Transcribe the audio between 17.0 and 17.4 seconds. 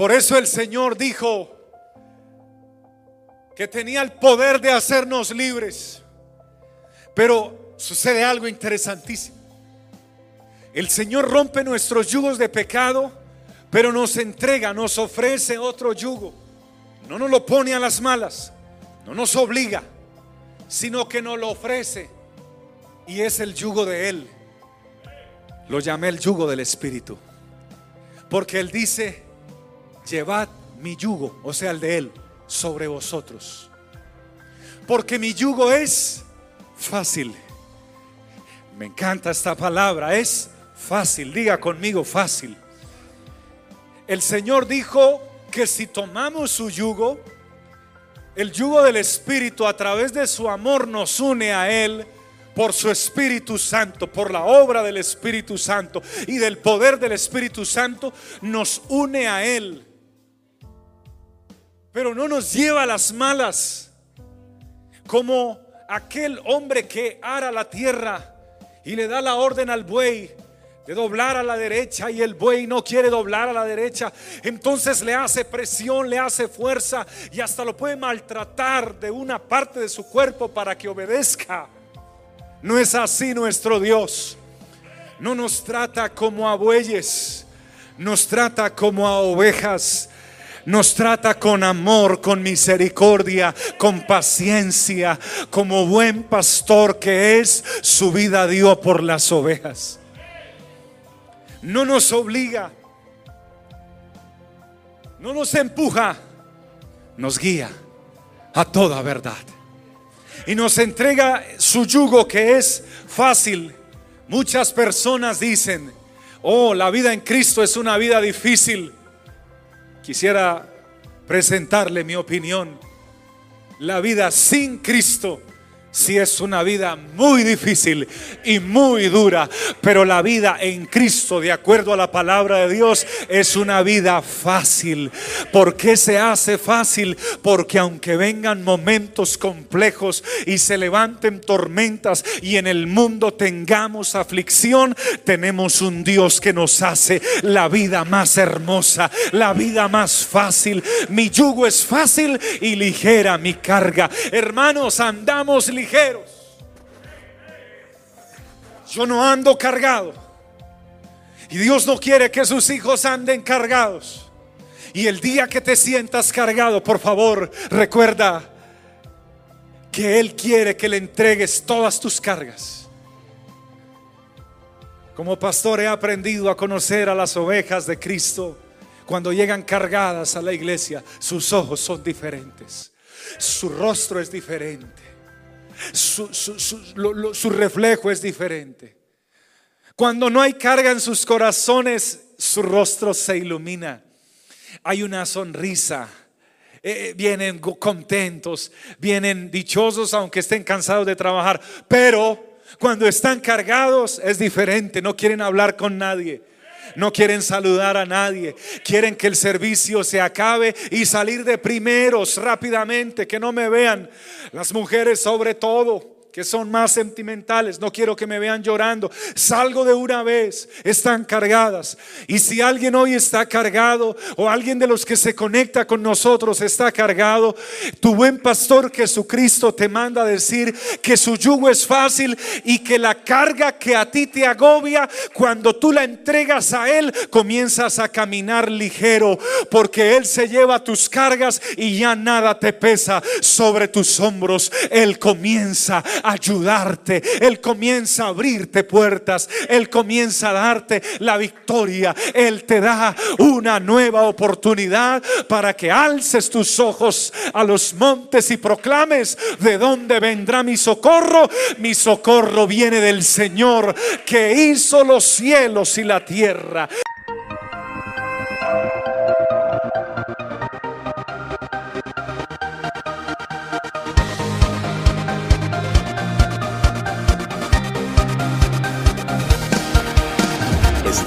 No nos